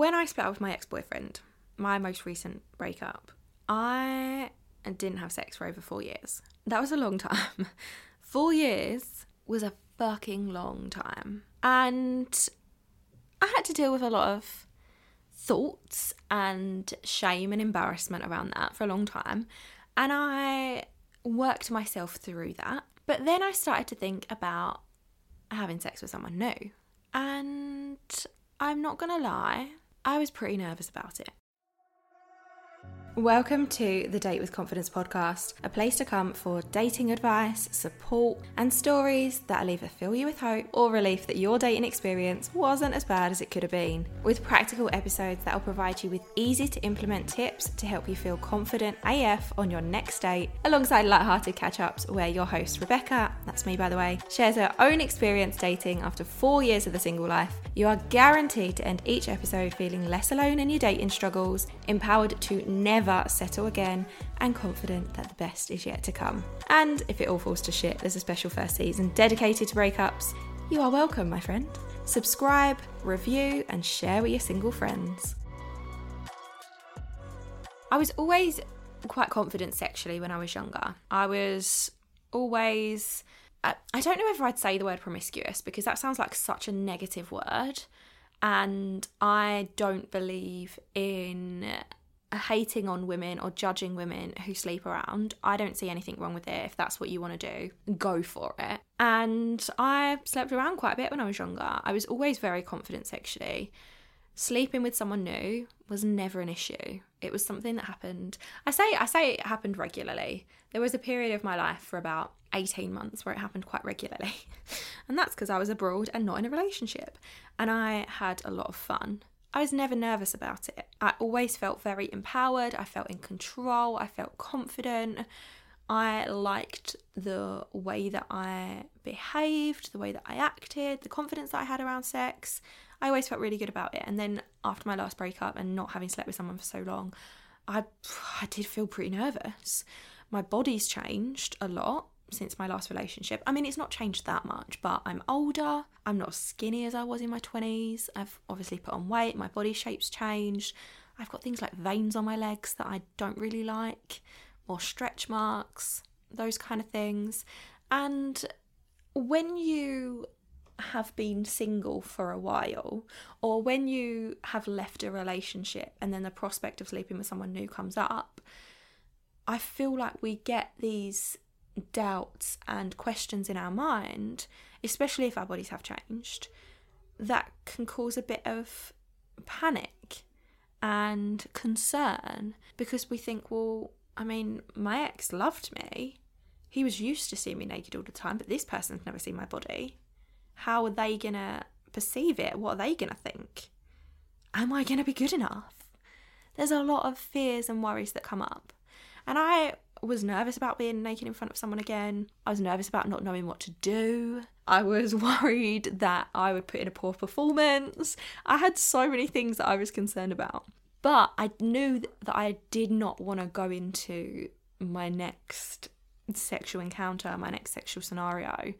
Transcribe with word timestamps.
when 0.00 0.14
I 0.14 0.24
split 0.24 0.46
up 0.46 0.52
with 0.52 0.62
my 0.62 0.72
ex 0.72 0.86
boyfriend, 0.86 1.40
my 1.76 1.98
most 1.98 2.24
recent 2.24 2.62
breakup, 2.78 3.32
I 3.68 4.48
didn't 4.84 5.18
have 5.18 5.30
sex 5.30 5.58
for 5.58 5.66
over 5.66 5.82
four 5.82 6.00
years. 6.00 6.40
That 6.66 6.80
was 6.80 6.90
a 6.90 6.96
long 6.96 7.18
time. 7.28 7.66
four 8.22 8.54
years 8.54 9.26
was 9.46 9.62
a 9.62 9.74
fucking 9.98 10.48
long 10.48 10.88
time. 10.88 11.42
And 11.62 12.48
I 13.42 13.52
had 13.54 13.62
to 13.66 13.74
deal 13.74 13.92
with 13.92 14.00
a 14.00 14.08
lot 14.08 14.28
of 14.28 14.66
thoughts 15.34 16.14
and 16.30 16.94
shame 17.04 17.52
and 17.52 17.60
embarrassment 17.60 18.24
around 18.24 18.54
that 18.56 18.74
for 18.74 18.84
a 18.84 18.86
long 18.86 19.04
time. 19.04 19.48
And 19.98 20.14
I 20.14 20.84
worked 21.24 21.70
myself 21.70 22.14
through 22.14 22.54
that. 22.54 22.84
But 23.04 23.26
then 23.26 23.42
I 23.42 23.50
started 23.50 23.86
to 23.88 23.96
think 23.96 24.24
about 24.30 24.80
having 25.50 25.78
sex 25.78 26.00
with 26.00 26.10
someone 26.10 26.38
new. 26.38 26.70
And 27.12 27.98
I'm 28.58 28.80
not 28.80 28.96
gonna 28.96 29.18
lie, 29.18 29.72
I 30.04 30.18
was 30.18 30.30
pretty 30.30 30.56
nervous 30.56 30.88
about 30.88 31.20
it. 31.20 31.28
Welcome 33.16 33.66
to 33.66 34.06
the 34.08 34.20
Date 34.20 34.40
with 34.40 34.52
Confidence 34.52 34.88
podcast, 34.88 35.54
a 35.64 35.68
place 35.68 35.96
to 35.96 36.04
come 36.04 36.32
for 36.32 36.62
dating 36.70 37.10
advice, 37.10 37.68
support, 37.72 38.38
and 38.56 38.72
stories 38.72 39.40
that'll 39.48 39.68
either 39.68 39.88
fill 39.88 40.14
you 40.14 40.26
with 40.26 40.38
hope 40.38 40.66
or 40.72 40.92
relief 40.92 41.26
that 41.26 41.36
your 41.36 41.58
dating 41.58 41.84
experience 41.84 42.50
wasn't 42.54 42.94
as 42.94 43.02
bad 43.02 43.32
as 43.32 43.40
it 43.40 43.50
could 43.50 43.64
have 43.64 43.72
been. 43.72 44.06
With 44.22 44.44
practical 44.44 44.88
episodes 44.92 45.44
that'll 45.44 45.58
provide 45.58 46.04
you 46.04 46.08
with 46.08 46.22
easy 46.36 46.68
to 46.68 46.80
implement 46.82 47.28
tips 47.28 47.70
to 47.70 47.84
help 47.84 48.08
you 48.08 48.14
feel 48.14 48.36
confident 48.36 48.96
AF 49.04 49.52
on 49.58 49.72
your 49.72 49.80
next 49.80 50.20
date, 50.20 50.50
alongside 50.64 51.04
light-hearted 51.04 51.56
catch-ups 51.56 52.08
where 52.08 52.28
your 52.28 52.46
host 52.46 52.80
Rebecca, 52.80 53.34
that's 53.44 53.66
me 53.66 53.76
by 53.76 53.88
the 53.88 53.96
way, 53.96 54.20
shares 54.30 54.54
her 54.54 54.72
own 54.78 55.00
experience 55.00 55.56
dating 55.56 56.00
after 56.02 56.22
four 56.22 56.62
years 56.62 56.86
of 56.86 56.92
the 56.92 56.98
single 56.98 57.26
life. 57.26 57.56
You 57.74 57.88
are 57.88 58.00
guaranteed 58.08 58.76
to 58.76 58.86
end 58.86 59.02
each 59.04 59.28
episode 59.28 59.74
feeling 59.74 60.08
less 60.08 60.30
alone 60.30 60.60
in 60.60 60.70
your 60.70 60.78
dating 60.78 61.10
struggles, 61.10 61.66
empowered 61.88 62.40
to 62.42 62.70
never 62.70 62.99
never 63.00 63.26
settle 63.30 63.66
again, 63.66 64.04
and 64.42 64.54
confident 64.54 65.14
that 65.14 65.26
the 65.26 65.34
best 65.36 65.70
is 65.70 65.86
yet 65.86 66.02
to 66.02 66.12
come. 66.12 66.44
And 66.68 67.02
if 67.08 67.22
it 67.22 67.28
all 67.28 67.38
falls 67.38 67.62
to 67.62 67.72
shit, 67.72 67.98
there's 67.98 68.16
a 68.16 68.20
special 68.20 68.50
first 68.50 68.76
season 68.76 69.08
dedicated 69.14 69.68
to 69.68 69.74
breakups. 69.74 70.34
You 70.70 70.82
are 70.82 70.90
welcome, 70.90 71.30
my 71.30 71.40
friend. 71.40 71.66
Subscribe, 72.04 72.76
review, 73.02 73.64
and 73.70 73.82
share 73.82 74.20
with 74.20 74.32
your 74.32 74.40
single 74.40 74.70
friends. 74.70 75.34
I 77.90 77.96
was 77.96 78.10
always 78.18 78.60
quite 79.08 79.30
confident 79.30 79.72
sexually 79.74 80.20
when 80.20 80.30
I 80.30 80.36
was 80.36 80.54
younger. 80.54 80.94
I 81.10 81.26
was 81.26 81.90
always. 82.32 83.24
I 83.64 84.00
don't 84.00 84.18
know 84.18 84.30
if 84.30 84.42
I'd 84.42 84.58
say 84.58 84.76
the 84.76 84.84
word 84.84 85.00
promiscuous 85.00 85.62
because 85.62 85.86
that 85.86 85.98
sounds 85.98 86.18
like 86.18 86.34
such 86.34 86.68
a 86.68 86.72
negative 86.72 87.32
word. 87.32 87.82
And 88.42 89.06
I 89.20 89.68
don't 89.76 90.10
believe 90.10 90.78
in 90.94 91.66
hating 92.36 92.88
on 92.88 93.06
women 93.06 93.38
or 93.38 93.50
judging 93.50 93.96
women 93.96 94.32
who 94.46 94.54
sleep 94.54 94.86
around. 94.86 95.34
I 95.42 95.56
don't 95.56 95.76
see 95.76 95.90
anything 95.90 96.16
wrong 96.18 96.34
with 96.34 96.46
it. 96.46 96.64
If 96.64 96.76
that's 96.76 97.00
what 97.00 97.08
you 97.08 97.20
want 97.20 97.38
to 97.38 97.50
do, 97.58 97.94
go 97.96 98.22
for 98.22 98.54
it. 98.58 98.80
And 98.98 99.66
I 99.78 100.18
slept 100.24 100.52
around 100.52 100.76
quite 100.76 100.92
a 100.92 100.96
bit 100.96 101.10
when 101.10 101.20
I 101.20 101.24
was 101.24 101.38
younger. 101.38 101.80
I 101.82 101.92
was 101.92 102.04
always 102.04 102.38
very 102.38 102.62
confident 102.62 103.06
sexually. 103.06 103.72
Sleeping 104.34 104.82
with 104.82 104.94
someone 104.94 105.24
new 105.24 105.66
was 105.88 106.04
never 106.04 106.40
an 106.40 106.48
issue. 106.48 107.00
It 107.20 107.32
was 107.32 107.44
something 107.44 107.76
that 107.76 107.86
happened. 107.86 108.38
I 108.66 108.70
say 108.70 108.84
I 108.98 109.06
say 109.06 109.32
it 109.32 109.46
happened 109.46 109.76
regularly. 109.76 110.46
There 110.72 110.80
was 110.80 110.94
a 110.94 110.98
period 110.98 111.34
of 111.34 111.44
my 111.44 111.56
life 111.56 111.80
for 111.80 111.98
about 111.98 112.32
18 112.54 112.92
months 112.92 113.24
where 113.24 113.34
it 113.34 113.38
happened 113.38 113.66
quite 113.66 113.84
regularly. 113.84 114.32
and 115.08 115.18
that's 115.18 115.34
because 115.34 115.50
I 115.50 115.58
was 115.58 115.68
abroad 115.68 116.10
and 116.14 116.24
not 116.24 116.38
in 116.38 116.46
a 116.46 116.50
relationship. 116.50 117.18
And 117.58 117.70
I 117.70 118.06
had 118.08 118.40
a 118.44 118.50
lot 118.50 118.68
of 118.68 118.76
fun. 118.76 119.22
I 119.52 119.60
was 119.60 119.72
never 119.72 119.96
nervous 119.96 120.34
about 120.34 120.68
it. 120.68 120.86
I 121.00 121.14
always 121.18 121.56
felt 121.56 121.82
very 121.82 122.08
empowered, 122.12 122.74
I 122.74 122.84
felt 122.84 123.10
in 123.10 123.18
control, 123.18 123.96
I 123.96 124.06
felt 124.06 124.38
confident. 124.38 125.26
I 125.88 126.26
liked 126.28 126.94
the 127.16 127.66
way 127.72 128.10
that 128.10 128.26
I 128.30 128.84
behaved, 129.02 129.92
the 129.92 129.98
way 129.98 130.12
that 130.12 130.22
I 130.24 130.36
acted, 130.36 131.00
the 131.02 131.08
confidence 131.08 131.50
that 131.50 131.62
I 131.62 131.64
had 131.64 131.80
around 131.80 132.04
sex. 132.04 132.62
I 133.02 133.08
always 133.08 133.26
felt 133.26 133.40
really 133.40 133.56
good 133.56 133.68
about 133.68 133.94
it. 133.94 134.04
And 134.06 134.18
then 134.18 134.42
after 134.64 134.88
my 134.88 134.94
last 134.94 135.16
breakup 135.16 135.56
and 135.56 135.74
not 135.74 135.90
having 135.90 136.08
slept 136.08 136.28
with 136.28 136.36
someone 136.36 136.58
for 136.58 136.64
so 136.64 136.80
long, 136.80 137.12
I 137.66 137.84
I 138.40 138.46
did 138.46 138.66
feel 138.66 138.86
pretty 138.86 139.10
nervous. 139.10 139.84
My 140.30 140.42
body's 140.42 140.86
changed 140.86 141.56
a 141.60 141.66
lot 141.66 142.06
since 142.32 142.58
my 142.58 142.66
last 142.66 142.90
relationship. 142.90 143.42
I 143.46 143.52
mean, 143.52 143.66
it's 143.66 143.76
not 143.76 143.90
changed 143.90 144.26
that 144.26 144.44
much, 144.44 144.78
but 144.82 145.02
I'm 145.04 145.22
older. 145.28 145.84
I'm 146.06 146.18
not 146.18 146.28
as 146.28 146.36
skinny 146.36 146.86
as 146.86 146.94
I 146.94 147.04
was 147.04 147.20
in 147.20 147.30
my 147.30 147.40
20s. 147.40 148.08
I've 148.16 148.38
obviously 148.48 148.78
put 148.78 148.94
on 148.94 149.08
weight. 149.08 149.36
My 149.36 149.48
body 149.48 149.72
shape's 149.72 150.10
changed. 150.10 150.74
I've 151.18 151.28
got 151.28 151.42
things 151.42 151.60
like 151.60 151.72
veins 151.72 152.16
on 152.16 152.24
my 152.24 152.36
legs 152.36 152.74
that 152.74 152.86
I 152.86 153.02
don't 153.16 153.36
really 153.36 153.62
like, 153.62 154.22
more 154.66 154.80
stretch 154.80 155.28
marks, 155.28 156.02
those 156.30 156.56
kind 156.56 156.80
of 156.80 156.88
things. 156.88 157.44
And 157.90 158.42
when 159.14 159.56
you 159.56 160.26
have 160.78 161.14
been 161.16 161.44
single 161.44 162.00
for 162.00 162.30
a 162.30 162.38
while, 162.38 163.04
or 163.42 163.62
when 163.62 163.86
you 163.86 164.36
have 164.44 164.66
left 164.66 165.02
a 165.02 165.10
relationship 165.10 165.92
and 166.00 166.12
then 166.12 166.22
the 166.22 166.30
prospect 166.30 166.80
of 166.80 166.88
sleeping 166.88 167.18
with 167.18 167.26
someone 167.26 167.52
new 167.52 167.68
comes 167.68 167.96
up, 167.98 168.40
I 169.46 169.58
feel 169.58 169.96
like 169.96 170.22
we 170.22 170.36
get 170.36 170.72
these 170.78 171.36
doubts 171.92 172.58
and 172.66 172.96
questions 172.96 173.48
in 173.48 173.56
our 173.56 173.70
mind, 173.70 174.46
especially 174.82 175.26
if 175.26 175.38
our 175.38 175.46
bodies 175.46 175.68
have 175.68 175.82
changed, 175.82 176.48
that 177.18 177.52
can 177.64 177.86
cause 177.86 178.16
a 178.16 178.22
bit 178.22 178.42
of 178.44 178.92
panic 179.46 180.22
and 180.82 181.46
concern 181.52 182.54
because 182.76 183.10
we 183.10 183.18
think, 183.18 183.50
well, 183.50 183.90
I 184.16 184.24
mean, 184.24 184.62
my 184.74 185.02
ex 185.02 185.32
loved 185.32 185.70
me. 185.74 186.16
He 186.68 186.84
was 186.84 187.00
used 187.00 187.30
to 187.30 187.36
seeing 187.36 187.58
me 187.58 187.66
naked 187.66 187.96
all 187.96 188.02
the 188.02 188.12
time, 188.12 188.38
but 188.38 188.48
this 188.48 188.64
person's 188.64 189.04
never 189.04 189.18
seen 189.18 189.36
my 189.36 189.44
body. 189.44 189.96
How 190.54 190.84
are 190.84 190.90
they 190.90 191.16
gonna 191.16 191.64
perceive 191.92 192.38
it? 192.38 192.58
What 192.58 192.74
are 192.74 192.76
they 192.76 192.94
gonna 192.94 193.14
think? 193.14 193.70
Am 194.54 194.72
I 194.72 194.84
gonna 194.84 195.04
be 195.04 195.12
good 195.12 195.32
enough? 195.32 195.74
There's 196.54 196.70
a 196.70 196.82
lot 196.82 197.04
of 197.04 197.18
fears 197.18 197.68
and 197.68 197.82
worries 197.82 198.12
that 198.12 198.22
come 198.22 198.42
up. 198.42 198.72
And 199.26 199.38
I 199.38 199.74
was 200.02 200.24
nervous 200.24 200.56
about 200.56 200.78
being 200.78 201.02
naked 201.02 201.26
in 201.26 201.34
front 201.34 201.50
of 201.50 201.56
someone 201.56 201.78
again. 201.78 202.28
I 202.46 202.50
was 202.50 202.60
nervous 202.60 202.88
about 202.88 203.08
not 203.08 203.24
knowing 203.24 203.46
what 203.46 203.60
to 203.60 203.70
do. 203.70 204.42
I 204.66 204.82
was 204.82 205.14
worried 205.42 205.98
that 206.00 206.28
I 206.34 206.52
would 206.52 206.66
put 206.66 206.80
in 206.80 206.88
a 206.88 206.92
poor 206.92 207.12
performance. 207.12 208.16
I 208.46 208.58
had 208.58 208.78
so 208.78 209.08
many 209.08 209.26
things 209.26 209.56
that 209.58 209.68
I 209.68 209.76
was 209.76 209.90
concerned 209.90 210.32
about. 210.32 210.64
But 211.02 211.32
I 211.38 211.50
knew 211.60 212.02
that 212.24 212.36
I 212.36 212.56
did 212.70 212.90
not 212.90 213.20
want 213.20 213.40
to 213.40 213.46
go 213.46 213.70
into 213.70 214.48
my 214.78 215.08
next 215.08 215.88
sexual 216.34 216.82
encounter, 216.82 217.36
my 217.38 217.50
next 217.50 217.72
sexual 217.72 218.02
scenario, 218.02 218.74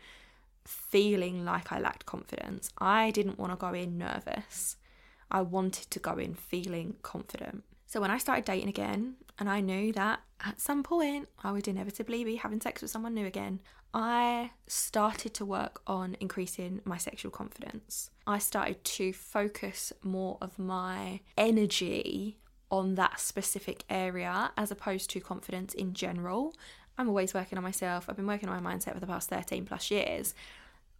feeling 0.64 1.44
like 1.44 1.72
I 1.72 1.80
lacked 1.80 2.06
confidence. 2.06 2.70
I 2.78 3.10
didn't 3.10 3.38
want 3.38 3.52
to 3.52 3.56
go 3.56 3.72
in 3.72 3.98
nervous. 3.98 4.76
I 5.30 5.42
wanted 5.42 5.90
to 5.90 5.98
go 5.98 6.16
in 6.18 6.34
feeling 6.34 6.96
confident. 7.02 7.64
So 7.90 8.00
when 8.00 8.12
I 8.12 8.18
started 8.18 8.44
dating 8.44 8.68
again, 8.68 9.16
and 9.40 9.50
I 9.50 9.60
knew 9.60 9.92
that 9.94 10.20
at 10.46 10.60
some 10.60 10.84
point 10.84 11.28
I 11.42 11.50
would 11.50 11.66
inevitably 11.66 12.22
be 12.22 12.36
having 12.36 12.60
sex 12.60 12.82
with 12.82 12.90
someone 12.92 13.14
new 13.14 13.26
again, 13.26 13.58
I 13.92 14.52
started 14.68 15.34
to 15.34 15.44
work 15.44 15.82
on 15.88 16.16
increasing 16.20 16.82
my 16.84 16.98
sexual 16.98 17.32
confidence. 17.32 18.12
I 18.28 18.38
started 18.38 18.84
to 18.84 19.12
focus 19.12 19.92
more 20.04 20.38
of 20.40 20.56
my 20.56 21.18
energy 21.36 22.38
on 22.70 22.94
that 22.94 23.18
specific 23.18 23.82
area 23.90 24.52
as 24.56 24.70
opposed 24.70 25.10
to 25.10 25.20
confidence 25.20 25.74
in 25.74 25.92
general. 25.92 26.54
I'm 26.96 27.08
always 27.08 27.34
working 27.34 27.58
on 27.58 27.64
myself. 27.64 28.04
I've 28.08 28.14
been 28.14 28.28
working 28.28 28.48
on 28.48 28.62
my 28.62 28.72
mindset 28.72 28.94
for 28.94 29.00
the 29.00 29.06
past 29.08 29.28
13 29.30 29.64
plus 29.64 29.90
years. 29.90 30.32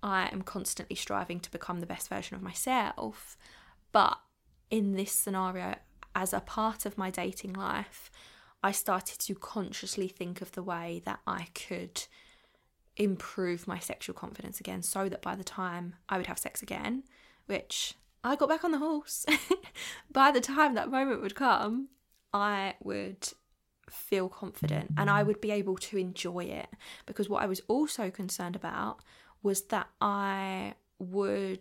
I 0.03 0.29
am 0.33 0.43
constantly 0.43 0.97
striving 0.97 1.39
to 1.39 1.53
become 1.53 1.79
the 1.79 1.87
best 1.87 2.09
version 2.09 2.34
of 2.34 2.43
myself. 2.43 3.37
But 3.93 4.19
in 4.73 4.95
this 4.95 5.12
scenario, 5.12 5.77
as 6.15 6.33
a 6.33 6.41
part 6.41 6.87
of 6.87 6.99
my 6.99 7.11
dating 7.11 7.53
life, 7.55 8.11
I 8.62 8.73
started 8.73 9.19
to 9.21 9.35
consciously 9.35 10.09
think 10.09 10.43
of 10.43 10.53
the 10.53 10.62
way 10.62 11.03
that 11.05 11.21
I 11.27 11.49
could 11.55 12.05
improve 12.97 13.67
my 13.67 13.79
sexual 13.79 14.15
confidence 14.15 14.61
again 14.61 14.83
so 14.83 15.09
that 15.09 15.23
by 15.23 15.35
the 15.35 15.45
time 15.45 15.95
I 16.09 16.19
would 16.19 16.27
have 16.27 16.39
sex 16.39 16.62
again, 16.62 17.05
which 17.47 17.95
I 18.23 18.37
got 18.37 18.49
back 18.49 18.65
on 18.65 18.73
the 18.73 18.79
horse, 18.79 19.25
by 20.12 20.31
the 20.31 20.41
time 20.41 20.75
that 20.75 20.91
moment 20.91 21.23
would 21.23 21.35
come, 21.35 21.89
I 22.35 22.75
would 22.83 23.29
feel 23.89 24.29
confident 24.29 24.93
and 24.97 25.11
I 25.11 25.23
would 25.23 25.41
be 25.41 25.51
able 25.51 25.77
to 25.77 25.97
enjoy 25.97 26.45
it. 26.45 26.69
Because 27.07 27.29
what 27.29 27.43
I 27.43 27.47
was 27.47 27.62
also 27.67 28.11
concerned 28.11 28.57
about 28.57 29.01
was 29.43 29.62
that 29.62 29.89
I 30.01 30.75
would 30.99 31.61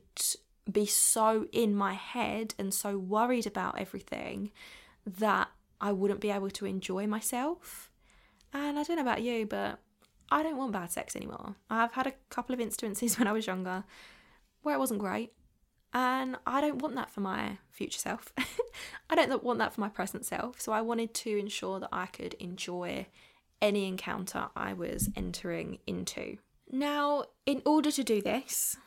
be 0.72 0.86
so 0.86 1.48
in 1.52 1.76
my 1.76 1.94
head 1.94 2.54
and 2.60 2.74
so 2.74 2.98
worried 2.98 3.48
about 3.48 3.80
everything 3.80 4.52
that 5.06 5.50
I 5.82 5.92
wouldn't 5.92 6.20
be 6.20 6.32
able 6.32 6.50
to 6.52 6.66
enjoy 6.66 7.08
myself. 7.08 7.92
And 8.54 8.78
I 8.78 8.84
don't 8.84 8.98
know 8.98 9.02
about 9.02 9.22
you, 9.22 9.46
but 9.46 9.80
I 10.32 10.44
don't 10.44 10.58
want 10.58 10.74
bad 10.74 10.92
sex 10.92 11.16
anymore. 11.16 11.56
I've 11.70 11.94
had 11.94 12.08
a 12.08 12.14
couple 12.30 12.54
of 12.54 12.60
instances 12.60 13.18
when 13.20 13.28
I 13.28 13.32
was 13.32 13.48
younger 13.48 13.84
where 14.62 14.76
it 14.76 14.80
wasn't 14.80 15.00
great. 15.00 15.34
And 15.92 16.38
I 16.46 16.62
don't 16.62 16.82
want 16.82 16.96
that 16.96 17.10
for 17.10 17.22
my 17.22 17.58
future 17.72 17.98
self. 17.98 18.32
I 19.10 19.16
don't 19.16 19.44
want 19.44 19.58
that 19.58 19.74
for 19.74 19.82
my 19.82 19.90
present 19.90 20.24
self. 20.26 20.62
So 20.62 20.72
I 20.72 20.82
wanted 20.82 21.16
to 21.16 21.38
ensure 21.38 21.80
that 21.80 21.90
I 21.92 22.06
could 22.06 22.36
enjoy 22.36 23.08
any 23.62 23.88
encounter 23.88 24.50
I 24.56 24.74
was 24.74 25.10
entering 25.16 25.80
into. 25.88 26.38
Now, 26.72 27.24
in 27.48 27.64
order 27.66 27.92
to 27.92 28.04
do 28.04 28.22
this, 28.22 28.78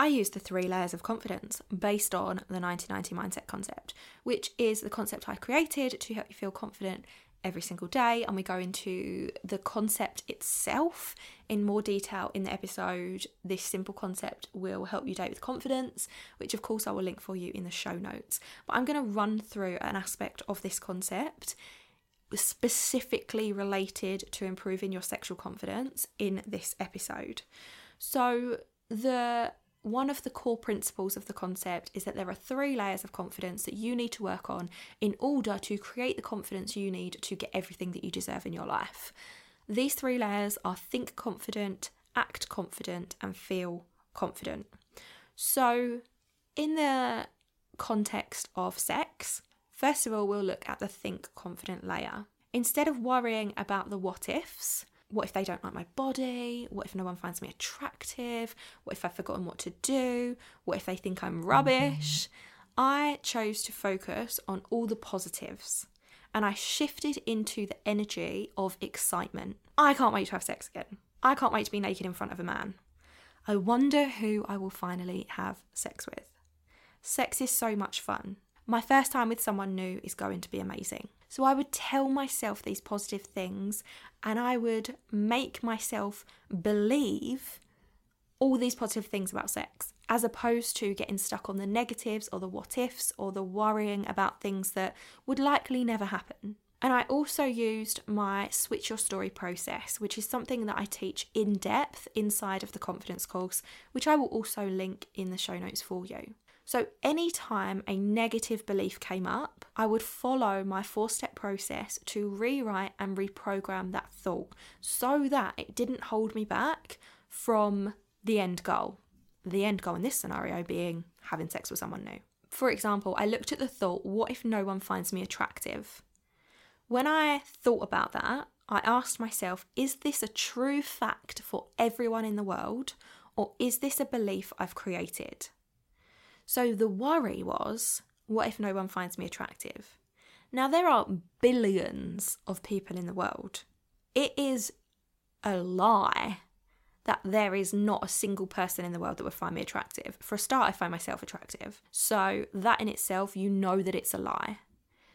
I 0.00 0.06
use 0.06 0.30
the 0.30 0.40
three 0.40 0.62
layers 0.62 0.94
of 0.94 1.02
confidence 1.02 1.60
based 1.68 2.14
on 2.14 2.40
the 2.48 2.58
90/90 2.58 3.14
mindset 3.14 3.46
concept, 3.46 3.92
which 4.22 4.52
is 4.56 4.80
the 4.80 4.88
concept 4.88 5.28
I 5.28 5.34
created 5.34 6.00
to 6.00 6.14
help 6.14 6.30
you 6.30 6.34
feel 6.34 6.50
confident 6.50 7.04
every 7.44 7.60
single 7.60 7.86
day. 7.86 8.24
And 8.24 8.34
we 8.34 8.42
go 8.42 8.56
into 8.56 9.28
the 9.44 9.58
concept 9.58 10.22
itself 10.26 11.14
in 11.50 11.64
more 11.64 11.82
detail 11.82 12.30
in 12.32 12.44
the 12.44 12.52
episode. 12.52 13.26
This 13.44 13.60
simple 13.60 13.92
concept 13.92 14.48
will 14.54 14.86
help 14.86 15.06
you 15.06 15.14
date 15.14 15.28
with 15.28 15.42
confidence, 15.42 16.08
which 16.38 16.54
of 16.54 16.62
course 16.62 16.86
I 16.86 16.92
will 16.92 17.02
link 17.02 17.20
for 17.20 17.36
you 17.36 17.52
in 17.54 17.64
the 17.64 17.70
show 17.70 17.92
notes. 17.92 18.40
But 18.66 18.76
I'm 18.76 18.86
going 18.86 19.04
to 19.04 19.12
run 19.20 19.38
through 19.38 19.76
an 19.82 19.96
aspect 19.96 20.40
of 20.48 20.62
this 20.62 20.78
concept 20.78 21.56
specifically 22.34 23.52
related 23.52 24.24
to 24.30 24.46
improving 24.46 24.92
your 24.92 25.02
sexual 25.02 25.36
confidence 25.36 26.06
in 26.18 26.40
this 26.46 26.74
episode. 26.80 27.42
So, 27.98 28.60
the 28.88 29.52
one 29.82 30.10
of 30.10 30.22
the 30.22 30.30
core 30.30 30.58
principles 30.58 31.16
of 31.16 31.26
the 31.26 31.32
concept 31.32 31.90
is 31.94 32.04
that 32.04 32.14
there 32.14 32.28
are 32.28 32.34
three 32.34 32.76
layers 32.76 33.02
of 33.02 33.12
confidence 33.12 33.62
that 33.62 33.74
you 33.74 33.96
need 33.96 34.12
to 34.12 34.22
work 34.22 34.50
on 34.50 34.68
in 35.00 35.14
order 35.18 35.58
to 35.58 35.78
create 35.78 36.16
the 36.16 36.22
confidence 36.22 36.76
you 36.76 36.90
need 36.90 37.16
to 37.22 37.34
get 37.34 37.50
everything 37.54 37.92
that 37.92 38.04
you 38.04 38.10
deserve 38.10 38.44
in 38.44 38.52
your 38.52 38.66
life. 38.66 39.12
These 39.68 39.94
three 39.94 40.18
layers 40.18 40.58
are 40.64 40.76
think 40.76 41.16
confident, 41.16 41.90
act 42.14 42.48
confident, 42.48 43.16
and 43.22 43.36
feel 43.36 43.86
confident. 44.12 44.66
So, 45.34 46.00
in 46.56 46.74
the 46.74 47.26
context 47.78 48.50
of 48.54 48.78
sex, 48.78 49.40
first 49.70 50.06
of 50.06 50.12
all, 50.12 50.26
we'll 50.26 50.42
look 50.42 50.68
at 50.68 50.80
the 50.80 50.88
think 50.88 51.28
confident 51.34 51.86
layer. 51.86 52.26
Instead 52.52 52.88
of 52.88 52.98
worrying 52.98 53.54
about 53.56 53.88
the 53.88 53.96
what 53.96 54.28
ifs, 54.28 54.84
what 55.10 55.26
if 55.26 55.32
they 55.32 55.44
don't 55.44 55.62
like 55.62 55.74
my 55.74 55.86
body? 55.96 56.66
What 56.70 56.86
if 56.86 56.94
no 56.94 57.04
one 57.04 57.16
finds 57.16 57.42
me 57.42 57.48
attractive? 57.48 58.54
What 58.84 58.96
if 58.96 59.04
I've 59.04 59.14
forgotten 59.14 59.44
what 59.44 59.58
to 59.58 59.70
do? 59.82 60.36
What 60.64 60.76
if 60.76 60.86
they 60.86 60.96
think 60.96 61.22
I'm 61.22 61.44
rubbish? 61.44 62.28
Mm-hmm. 62.28 62.34
I 62.78 63.18
chose 63.22 63.62
to 63.64 63.72
focus 63.72 64.40
on 64.48 64.62
all 64.70 64.86
the 64.86 64.96
positives 64.96 65.86
and 66.34 66.44
I 66.44 66.54
shifted 66.54 67.18
into 67.26 67.66
the 67.66 67.76
energy 67.86 68.50
of 68.56 68.76
excitement. 68.80 69.56
I 69.76 69.94
can't 69.94 70.14
wait 70.14 70.26
to 70.26 70.32
have 70.32 70.42
sex 70.42 70.68
again. 70.68 70.98
I 71.22 71.34
can't 71.34 71.52
wait 71.52 71.66
to 71.66 71.72
be 71.72 71.80
naked 71.80 72.06
in 72.06 72.14
front 72.14 72.32
of 72.32 72.40
a 72.40 72.44
man. 72.44 72.74
I 73.46 73.56
wonder 73.56 74.08
who 74.08 74.44
I 74.48 74.56
will 74.56 74.70
finally 74.70 75.26
have 75.30 75.60
sex 75.74 76.06
with. 76.06 76.30
Sex 77.02 77.40
is 77.40 77.50
so 77.50 77.74
much 77.74 78.00
fun. 78.00 78.36
My 78.66 78.80
first 78.80 79.10
time 79.10 79.28
with 79.28 79.40
someone 79.40 79.74
new 79.74 80.00
is 80.04 80.14
going 80.14 80.40
to 80.42 80.50
be 80.50 80.60
amazing. 80.60 81.08
So 81.30 81.44
I 81.44 81.54
would 81.54 81.70
tell 81.70 82.08
myself 82.08 82.60
these 82.60 82.80
positive 82.80 83.22
things 83.22 83.84
and 84.22 84.38
I 84.38 84.56
would 84.56 84.96
make 85.12 85.62
myself 85.62 86.26
believe 86.60 87.60
all 88.40 88.58
these 88.58 88.74
positive 88.74 89.06
things 89.06 89.30
about 89.30 89.48
sex 89.48 89.94
as 90.08 90.24
opposed 90.24 90.76
to 90.78 90.92
getting 90.92 91.18
stuck 91.18 91.48
on 91.48 91.56
the 91.56 91.68
negatives 91.68 92.28
or 92.32 92.40
the 92.40 92.48
what 92.48 92.76
ifs 92.76 93.12
or 93.16 93.30
the 93.30 93.44
worrying 93.44 94.04
about 94.08 94.40
things 94.40 94.72
that 94.72 94.96
would 95.24 95.38
likely 95.38 95.84
never 95.84 96.06
happen. 96.06 96.56
And 96.82 96.92
I 96.92 97.02
also 97.02 97.44
used 97.44 98.00
my 98.06 98.48
switch 98.50 98.88
your 98.88 98.98
story 98.98 99.30
process, 99.30 100.00
which 100.00 100.18
is 100.18 100.26
something 100.26 100.66
that 100.66 100.78
I 100.78 100.86
teach 100.86 101.28
in 101.32 101.58
depth 101.58 102.08
inside 102.16 102.64
of 102.64 102.72
the 102.72 102.78
confidence 102.80 103.24
course, 103.24 103.62
which 103.92 104.08
I 104.08 104.16
will 104.16 104.26
also 104.26 104.66
link 104.66 105.06
in 105.14 105.30
the 105.30 105.38
show 105.38 105.58
notes 105.58 105.82
for 105.82 106.04
you. 106.04 106.34
So, 106.70 106.86
anytime 107.02 107.82
a 107.88 107.96
negative 107.96 108.64
belief 108.64 109.00
came 109.00 109.26
up, 109.26 109.64
I 109.74 109.86
would 109.86 110.04
follow 110.04 110.62
my 110.62 110.84
four 110.84 111.10
step 111.10 111.34
process 111.34 111.98
to 112.04 112.28
rewrite 112.28 112.92
and 112.96 113.16
reprogram 113.16 113.90
that 113.90 114.12
thought 114.12 114.54
so 114.80 115.26
that 115.30 115.54
it 115.56 115.74
didn't 115.74 116.04
hold 116.04 116.36
me 116.36 116.44
back 116.44 116.98
from 117.28 117.94
the 118.22 118.38
end 118.38 118.62
goal. 118.62 119.00
The 119.44 119.64
end 119.64 119.82
goal 119.82 119.96
in 119.96 120.02
this 120.02 120.14
scenario 120.14 120.62
being 120.62 121.02
having 121.22 121.48
sex 121.48 121.70
with 121.70 121.80
someone 121.80 122.04
new. 122.04 122.20
For 122.50 122.70
example, 122.70 123.16
I 123.18 123.26
looked 123.26 123.50
at 123.50 123.58
the 123.58 123.66
thought, 123.66 124.06
what 124.06 124.30
if 124.30 124.44
no 124.44 124.64
one 124.64 124.78
finds 124.78 125.12
me 125.12 125.22
attractive? 125.22 126.02
When 126.86 127.08
I 127.08 127.42
thought 127.44 127.82
about 127.82 128.12
that, 128.12 128.46
I 128.68 128.80
asked 128.84 129.18
myself, 129.18 129.66
is 129.74 129.96
this 129.96 130.22
a 130.22 130.28
true 130.28 130.82
fact 130.82 131.42
for 131.42 131.66
everyone 131.80 132.24
in 132.24 132.36
the 132.36 132.44
world, 132.44 132.92
or 133.34 133.54
is 133.58 133.78
this 133.78 133.98
a 133.98 134.04
belief 134.04 134.52
I've 134.56 134.76
created? 134.76 135.48
So 136.50 136.72
the 136.72 136.88
worry 136.88 137.44
was 137.44 138.02
what 138.26 138.48
if 138.48 138.58
no 138.58 138.74
one 138.74 138.88
finds 138.88 139.16
me 139.16 139.24
attractive? 139.24 139.96
Now, 140.50 140.66
there 140.66 140.88
are 140.88 141.06
billions 141.40 142.38
of 142.44 142.64
people 142.64 142.96
in 142.96 143.06
the 143.06 143.14
world. 143.14 143.62
It 144.16 144.32
is 144.36 144.72
a 145.44 145.58
lie 145.58 146.38
that 147.04 147.20
there 147.24 147.54
is 147.54 147.72
not 147.72 148.02
a 148.02 148.08
single 148.08 148.48
person 148.48 148.84
in 148.84 148.92
the 148.92 148.98
world 148.98 149.18
that 149.18 149.22
would 149.22 149.32
find 149.32 149.54
me 149.54 149.60
attractive. 149.60 150.18
For 150.20 150.34
a 150.34 150.38
start, 150.38 150.68
I 150.68 150.72
find 150.72 150.90
myself 150.90 151.22
attractive. 151.22 151.80
So, 151.92 152.46
that 152.52 152.80
in 152.80 152.88
itself, 152.88 153.36
you 153.36 153.48
know 153.48 153.80
that 153.80 153.94
it's 153.94 154.12
a 154.12 154.18
lie. 154.18 154.58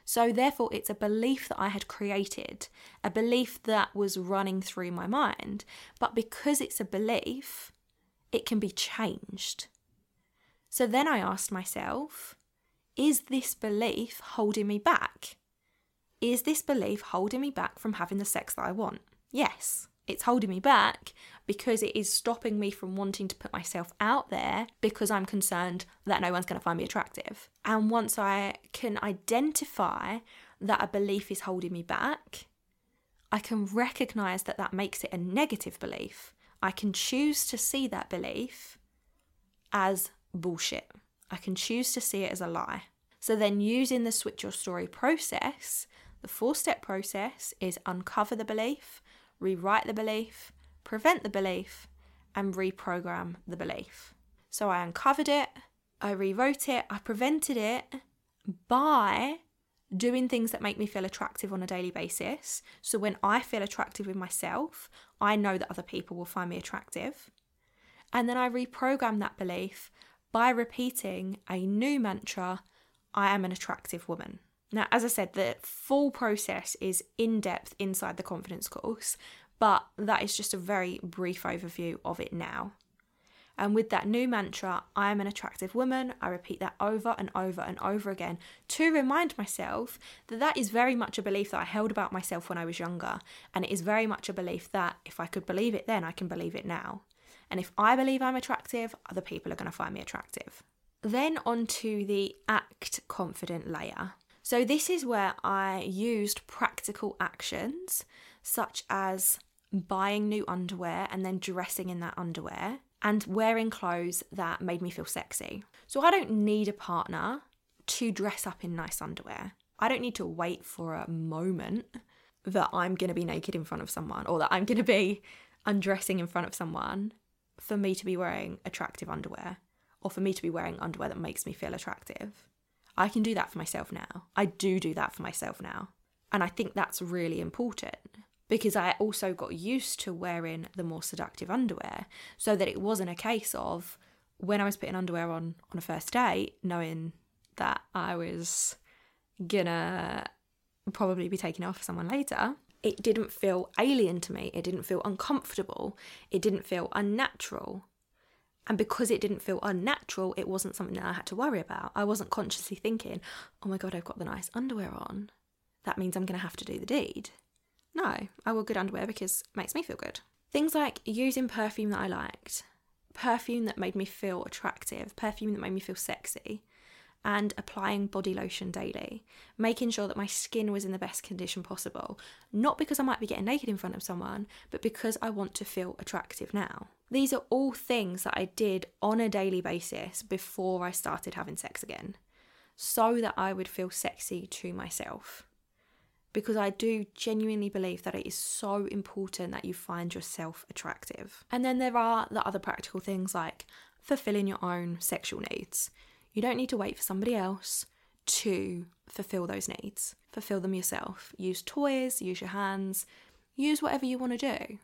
So, 0.05 0.31
therefore, 0.31 0.69
it's 0.71 0.89
a 0.89 0.95
belief 0.95 1.49
that 1.49 1.59
I 1.59 1.67
had 1.67 1.89
created, 1.89 2.69
a 3.03 3.11
belief 3.11 3.61
that 3.63 3.93
was 3.93 4.17
running 4.17 4.61
through 4.61 4.91
my 4.91 5.05
mind. 5.05 5.65
But 5.99 6.15
because 6.15 6.61
it's 6.61 6.79
a 6.79 6.85
belief, 6.85 7.73
it 8.31 8.45
can 8.45 8.59
be 8.59 8.71
changed. 8.71 9.67
So 10.69 10.88
then 10.88 11.07
I 11.07 11.19
asked 11.19 11.51
myself, 11.51 12.35
is 12.95 13.21
this 13.21 13.56
belief 13.56 14.19
holding 14.21 14.67
me 14.67 14.79
back? 14.79 15.38
Is 16.21 16.44
this 16.44 16.62
belief 16.62 17.01
holding 17.01 17.41
me 17.41 17.51
back 17.51 17.79
from 17.79 17.94
having 17.94 18.17
the 18.17 18.25
sex 18.25 18.53
that 18.53 18.65
I 18.65 18.71
want? 18.71 19.01
Yes, 19.31 19.88
it's 20.07 20.23
holding 20.23 20.50
me 20.50 20.59
back 20.59 21.13
because 21.47 21.83
it 21.83 21.95
is 21.95 22.12
stopping 22.12 22.59
me 22.59 22.71
from 22.71 22.95
wanting 22.95 23.27
to 23.27 23.35
put 23.35 23.51
myself 23.53 23.94
out 24.00 24.29
there 24.29 24.67
because 24.81 25.12
I'm 25.12 25.25
concerned 25.25 25.85
that 26.06 26.21
no 26.21 26.31
one's 26.31 26.45
going 26.45 26.59
to 26.59 26.63
find 26.63 26.77
me 26.77 26.83
attractive. 26.83 27.50
And 27.63 27.89
once 27.89 28.18
I 28.18 28.56
can 28.71 29.00
identify 29.03 30.19
that 30.61 30.83
a 30.83 30.88
belief 30.88 31.31
is 31.31 31.41
holding 31.41 31.73
me 31.73 31.81
back, 31.83 32.45
I 33.31 33.39
can 33.39 33.65
recognize 33.65 34.44
that 34.44 34.57
that 34.57 34.73
makes 34.73 35.03
it 35.03 35.11
a 35.11 35.18
negative 35.18 35.79
belief. 35.79 36.33
I 36.61 36.71
can 36.71 36.94
choose 36.94 37.45
to 37.47 37.57
see 37.57 37.88
that 37.88 38.09
belief 38.09 38.77
as 39.73 40.11
bullshit. 40.37 40.89
I 41.31 41.37
can 41.37 41.55
choose 41.55 41.93
to 41.93 42.01
see 42.01 42.23
it 42.23 42.31
as 42.31 42.41
a 42.41 42.47
lie. 42.47 42.83
So 43.19 43.35
then, 43.35 43.59
using 43.59 44.03
the 44.03 44.11
switch 44.11 44.43
your 44.43 44.51
story 44.51 44.87
process, 44.87 45.87
the 46.21 46.27
four 46.27 46.56
step 46.56 46.81
process 46.81 47.54
is 47.59 47.80
uncover 47.85 48.35
the 48.35 48.45
belief, 48.45 49.01
rewrite 49.39 49.87
the 49.87 49.94
belief, 49.94 50.51
prevent 50.83 51.23
the 51.23 51.30
belief, 51.30 51.87
and 52.35 52.54
reprogram 52.54 53.35
the 53.47 53.57
belief. 53.57 54.13
So 54.49 54.69
I 54.69 54.83
uncovered 54.83 55.30
it, 55.30 55.49
I 56.01 56.11
rewrote 56.11 56.69
it, 56.69 56.85
I 56.89 56.99
prevented 56.99 57.57
it 57.57 57.85
by 58.68 59.37
doing 59.95 60.27
things 60.27 60.51
that 60.51 60.61
make 60.61 60.77
me 60.77 60.85
feel 60.85 61.06
attractive 61.06 61.54
on 61.54 61.63
a 61.63 61.68
daily 61.68 61.92
basis. 61.92 62.61
So 62.81 62.99
when 62.99 63.18
I 63.23 63.39
feel 63.39 63.61
attractive 63.61 64.07
with 64.07 64.15
myself, 64.15 64.89
I 65.21 65.35
know 65.35 65.57
that 65.57 65.69
other 65.69 65.81
people 65.81 66.18
will 66.18 66.25
find 66.25 66.49
me 66.49 66.57
attractive. 66.57 67.31
And 68.13 68.30
then 68.30 68.37
I 68.37 68.49
reprogram 68.49 69.19
that 69.19 69.37
belief 69.37 69.92
by 70.35 70.49
repeating 70.49 71.37
a 71.49 71.65
new 71.65 71.97
mantra 71.97 72.61
I 73.13 73.33
am 73.33 73.45
an 73.45 73.54
attractive 73.54 74.09
woman. 74.09 74.39
Now, 74.69 74.85
as 74.92 75.06
I 75.06 75.07
said, 75.07 75.31
the 75.31 75.56
full 75.61 76.11
process 76.11 76.75
is 76.81 77.01
in 77.18 77.39
depth 77.39 77.73
inside 77.80 78.18
the 78.18 78.23
confidence 78.23 78.68
course, 78.68 79.15
but 79.59 79.85
that 79.97 80.23
is 80.23 80.35
just 80.35 80.54
a 80.54 80.57
very 80.57 80.99
brief 81.01 81.44
overview 81.44 81.99
of 82.04 82.19
it 82.19 82.33
now. 82.33 82.73
And 83.57 83.73
with 83.73 83.89
that 83.92 84.09
new 84.09 84.27
mantra, 84.27 84.83
I 84.94 85.09
am 85.09 85.21
an 85.21 85.27
attractive 85.27 85.73
woman, 85.73 86.13
I 86.21 86.27
repeat 86.27 86.59
that 86.59 86.75
over 86.81 87.15
and 87.18 87.31
over 87.33 87.61
and 87.61 87.80
over 87.80 88.11
again 88.11 88.37
to 88.68 88.92
remind 88.92 89.37
myself 89.37 89.97
that 90.27 90.42
that 90.42 90.57
is 90.57 90.69
very 90.69 90.95
much 90.95 91.18
a 91.18 91.23
belief 91.23 91.51
that 91.51 91.61
I 91.61 91.63
held 91.63 91.92
about 91.92 92.11
myself 92.11 92.49
when 92.49 92.57
I 92.57 92.65
was 92.65 92.77
younger. 92.77 93.21
And 93.54 93.63
it 93.63 93.71
is 93.71 93.80
very 93.80 94.06
much 94.06 94.27
a 94.27 94.33
belief 94.33 94.69
that 94.73 94.97
if 95.06 95.21
I 95.21 95.27
could 95.27 95.45
believe 95.45 95.73
it 95.73 95.87
then, 95.87 96.04
I 96.04 96.11
can 96.11 96.27
believe 96.27 96.56
it 96.56 96.65
now. 96.65 97.04
And 97.49 97.59
if 97.59 97.71
I 97.78 97.95
believe 97.95 98.21
I'm 98.21 98.35
attractive, 98.35 98.95
other 99.09 99.21
people 99.21 99.52
are 99.52 99.56
going 99.56 99.71
to 99.71 99.75
find 99.75 99.94
me 99.94 100.02
attractive. 100.02 100.64
Then 101.02 101.40
on 101.45 101.68
to 101.68 102.06
the 102.06 102.35
act 102.49 103.02
confident 103.07 103.71
layer. 103.71 104.14
So, 104.42 104.64
this 104.64 104.90
is 104.90 105.06
where 105.06 105.33
I 105.44 105.81
used 105.81 106.45
practical 106.47 107.16
actions 107.19 108.06
such 108.42 108.83
as 108.90 109.40
buying 109.71 110.30
new 110.30 110.45
underwear 110.47 111.07
and 111.11 111.25
then 111.25 111.40
dressing 111.40 111.90
in 111.90 111.99
that 112.02 112.14
underwear 112.18 112.80
and 113.02 113.23
wearing 113.28 113.69
clothes 113.69 114.23
that 114.31 114.61
made 114.61 114.81
me 114.81 114.90
feel 114.90 115.06
sexy. 115.06 115.64
So, 115.87 116.02
I 116.02 116.11
don't 116.11 116.31
need 116.31 116.68
a 116.68 116.73
partner 116.73 117.42
to 117.87 118.11
dress 118.11 118.47
up 118.47 118.64
in 118.64 118.75
nice 118.75 119.02
underwear. 119.02 119.54
I 119.80 119.90
don't 119.90 120.02
need 120.02 120.16
to 120.16 120.25
wait 120.25 120.66
for 120.66 120.94
a 120.94 121.09
moment 121.09 121.85
that 122.45 122.69
I'm 122.73 122.95
going 122.95 123.07
to 123.09 123.14
be 123.14 123.25
naked 123.25 123.56
in 123.56 123.64
front 123.64 123.81
of 123.81 123.90
someone 123.90 124.25
or 124.28 124.40
that 124.40 124.49
I'm 124.52 124.66
going 124.66 124.78
to 124.78 124.83
be 124.83 125.21
undressing 125.66 126.19
in 126.19 126.28
front 126.28 126.47
of 126.47 126.56
someone 126.56 127.11
for 127.59 127.78
me 127.78 127.95
to 127.95 128.06
be 128.06 128.18
wearing 128.18 128.59
attractive 128.66 129.09
underwear 129.09 129.57
or 130.02 130.12
for 130.12 130.21
me 130.21 130.33
to 130.33 130.42
be 130.42 130.50
wearing 130.50 130.80
underwear 130.80 131.09
that 131.09 131.18
makes 131.18 131.45
me 131.45 131.54
feel 131.54 131.74
attractive. 131.74 132.47
I 132.97 133.09
can 133.09 133.24
do 133.24 133.33
that 133.35 133.52
for 133.52 133.57
myself 133.57 133.92
now. 133.92 134.26
I 134.35 134.45
do 134.45 134.80
do 134.80 134.94
that 134.94 135.14
for 135.14 135.21
myself 135.21 135.62
now. 135.62 135.90
And 136.31 136.44
I 136.44 136.47
think 136.47 136.74
that's 136.74 137.02
really 137.02 137.40
important 137.40 137.97
because 138.47 138.76
I 138.76 138.95
also 139.00 139.33
got 139.33 139.54
used 139.54 140.00
to 140.02 140.14
wearing 140.14 140.68
the 140.76 140.83
more 140.83 141.02
seductive 141.02 141.50
underwear 141.50 142.06
so 142.38 142.56
that 142.56 142.68
it 142.68 142.80
wasn't 142.80 143.09
a 143.09 143.16
case 143.16 143.56
of 143.56 143.97
when 144.38 144.62
I 144.62 144.66
was 144.66 144.78
putting 144.78 144.95
underwear 144.95 145.31
on 145.31 145.56
on 145.71 145.78
a 145.78 145.81
first 145.81 146.12
date, 146.12 146.56
knowing 146.62 147.14
that 147.56 147.81
I 147.94 148.16
was 148.16 148.76
gonna 149.47 150.26
probably 150.94 151.30
be 151.30 151.38
taking 151.38 151.66
off 151.66 151.83
someone 151.83 152.07
later, 152.07 152.56
it 152.85 153.01
didn't 153.01 153.31
feel 153.31 153.71
alien 153.80 154.21
to 154.21 154.31
me. 154.31 154.51
It 154.54 154.63
didn't 154.63 154.83
feel 154.83 155.01
uncomfortable. 155.04 155.97
It 156.30 156.39
didn't 156.39 156.68
feel 156.68 156.89
unnatural. 156.92 157.87
And 158.68 158.77
because 158.77 159.09
it 159.09 159.19
didn't 159.19 159.42
feel 159.42 159.59
unnatural, 159.63 160.35
it 160.37 160.47
wasn't 160.47 160.75
something 160.75 160.95
that 160.95 161.06
I 161.06 161.13
had 161.13 161.25
to 161.27 161.35
worry 161.35 161.59
about. 161.59 161.92
I 161.95 162.04
wasn't 162.04 162.30
consciously 162.30 162.77
thinking, 162.77 163.21
oh 163.63 163.69
my 163.69 163.77
God, 163.77 163.95
I've 163.95 164.06
got 164.06 164.19
the 164.19 164.25
nice 164.25 164.51
underwear 164.54 164.92
on. 164.94 165.31
That 165.83 165.97
means 165.97 166.15
I'm 166.15 166.27
going 166.27 166.39
to 166.39 166.44
have 166.44 166.57
to 166.57 166.65
do 166.65 166.77
the 166.77 166.85
deed. 166.85 167.31
No, 167.95 168.27
I 168.45 168.54
wore 168.54 168.63
good 168.63 168.77
underwear 168.77 169.07
because 169.07 169.42
it 169.42 169.57
makes 169.57 169.73
me 169.73 169.81
feel 169.81 169.97
good. 169.97 170.19
Things 170.51 170.75
like 170.75 171.01
using 171.06 171.47
perfume 171.47 171.89
that 171.89 172.01
I 172.01 172.07
liked, 172.07 172.63
perfume 173.15 173.65
that 173.65 173.80
made 173.80 173.95
me 173.95 174.06
feel 174.06 174.44
attractive, 174.44 175.15
perfume 175.15 175.54
that 175.54 175.61
made 175.61 175.73
me 175.73 175.80
feel 175.80 175.95
sexy, 175.95 176.61
and 177.25 177.55
applying 177.57 178.05
body 178.05 178.35
lotion 178.35 178.69
daily, 178.69 179.25
making 179.57 179.89
sure 179.89 180.07
that 180.07 180.15
my 180.15 180.27
skin 180.27 180.71
was 180.71 180.85
in 180.85 180.91
the 180.91 180.99
best 180.99 181.23
condition 181.23 181.63
possible, 181.63 182.19
not 182.53 182.77
because 182.77 182.99
I 182.99 183.03
might 183.03 183.19
be 183.19 183.25
getting 183.25 183.45
naked 183.45 183.67
in 183.67 183.77
front 183.77 183.95
of 183.95 184.03
someone, 184.03 184.45
but 184.69 184.83
because 184.83 185.17
I 185.23 185.31
want 185.31 185.55
to 185.55 185.65
feel 185.65 185.95
attractive 185.97 186.53
now. 186.53 186.87
These 187.09 187.33
are 187.33 187.44
all 187.49 187.73
things 187.73 188.23
that 188.23 188.35
I 188.37 188.49
did 188.55 188.85
on 189.01 189.19
a 189.19 189.27
daily 189.27 189.59
basis 189.59 190.21
before 190.21 190.85
I 190.85 190.91
started 190.91 191.33
having 191.33 191.57
sex 191.57 191.81
again, 191.81 192.15
so 192.75 193.19
that 193.19 193.33
I 193.35 193.53
would 193.53 193.67
feel 193.67 193.89
sexy 193.89 194.45
to 194.45 194.71
myself. 194.71 195.47
Because 196.31 196.57
I 196.57 196.69
do 196.69 197.05
genuinely 197.15 197.69
believe 197.69 198.03
that 198.03 198.13
it 198.13 198.27
is 198.27 198.35
so 198.35 198.85
important 198.85 199.51
that 199.53 199.65
you 199.65 199.73
find 199.73 200.13
yourself 200.13 200.65
attractive. 200.69 201.44
And 201.51 201.65
then 201.65 201.79
there 201.79 201.97
are 201.97 202.27
the 202.29 202.45
other 202.45 202.59
practical 202.59 202.99
things 202.99 203.33
like 203.33 203.65
fulfilling 204.01 204.45
your 204.45 204.63
own 204.63 204.97
sexual 204.99 205.41
needs. 205.49 205.89
You 206.35 206.42
don't 206.42 206.57
need 206.57 206.69
to 206.69 206.77
wait 206.77 206.97
for 206.97 207.01
somebody 207.01 207.33
else 207.33 207.85
to 208.25 208.85
fulfill 209.07 209.47
those 209.47 209.69
needs. 209.69 210.15
Fulfill 210.33 210.59
them 210.59 210.73
yourself. 210.73 211.33
Use 211.37 211.61
toys, 211.61 212.21
use 212.21 212.42
your 212.42 212.49
hands, 212.49 213.06
use 213.56 213.81
whatever 213.81 214.06
you 214.06 214.18
want 214.18 214.37
to 214.37 214.57
do. 214.57 214.77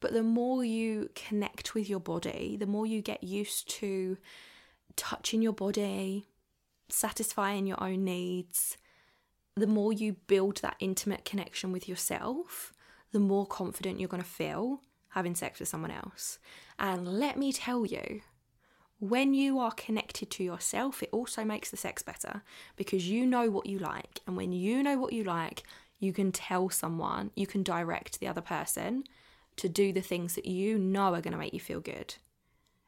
But 0.00 0.12
the 0.12 0.24
more 0.24 0.64
you 0.64 1.10
connect 1.14 1.74
with 1.74 1.88
your 1.88 2.00
body, 2.00 2.56
the 2.58 2.66
more 2.66 2.86
you 2.86 3.00
get 3.00 3.22
used 3.22 3.70
to 3.70 4.18
touching 4.96 5.42
your 5.42 5.52
body, 5.52 6.26
satisfying 6.88 7.66
your 7.66 7.82
own 7.82 8.04
needs, 8.04 8.76
the 9.56 9.68
more 9.68 9.92
you 9.92 10.16
build 10.26 10.56
that 10.58 10.76
intimate 10.80 11.24
connection 11.24 11.70
with 11.70 11.88
yourself, 11.88 12.72
the 13.12 13.20
more 13.20 13.46
confident 13.46 14.00
you're 14.00 14.08
going 14.08 14.22
to 14.22 14.28
feel 14.28 14.80
having 15.10 15.36
sex 15.36 15.60
with 15.60 15.68
someone 15.68 15.92
else. 15.92 16.40
And 16.80 17.06
let 17.06 17.38
me 17.38 17.52
tell 17.52 17.86
you, 17.86 18.22
when 19.08 19.34
you 19.34 19.58
are 19.58 19.72
connected 19.72 20.30
to 20.30 20.44
yourself, 20.44 21.02
it 21.02 21.10
also 21.12 21.44
makes 21.44 21.70
the 21.70 21.76
sex 21.76 22.02
better 22.02 22.42
because 22.76 23.08
you 23.08 23.26
know 23.26 23.50
what 23.50 23.66
you 23.66 23.78
like. 23.78 24.20
And 24.26 24.36
when 24.36 24.52
you 24.52 24.82
know 24.82 24.98
what 24.98 25.12
you 25.12 25.24
like, 25.24 25.62
you 25.98 26.12
can 26.12 26.32
tell 26.32 26.70
someone, 26.70 27.30
you 27.34 27.46
can 27.46 27.62
direct 27.62 28.20
the 28.20 28.28
other 28.28 28.40
person 28.40 29.04
to 29.56 29.68
do 29.68 29.92
the 29.92 30.00
things 30.00 30.34
that 30.34 30.46
you 30.46 30.78
know 30.78 31.14
are 31.14 31.20
going 31.20 31.32
to 31.32 31.38
make 31.38 31.54
you 31.54 31.60
feel 31.60 31.80
good. 31.80 32.14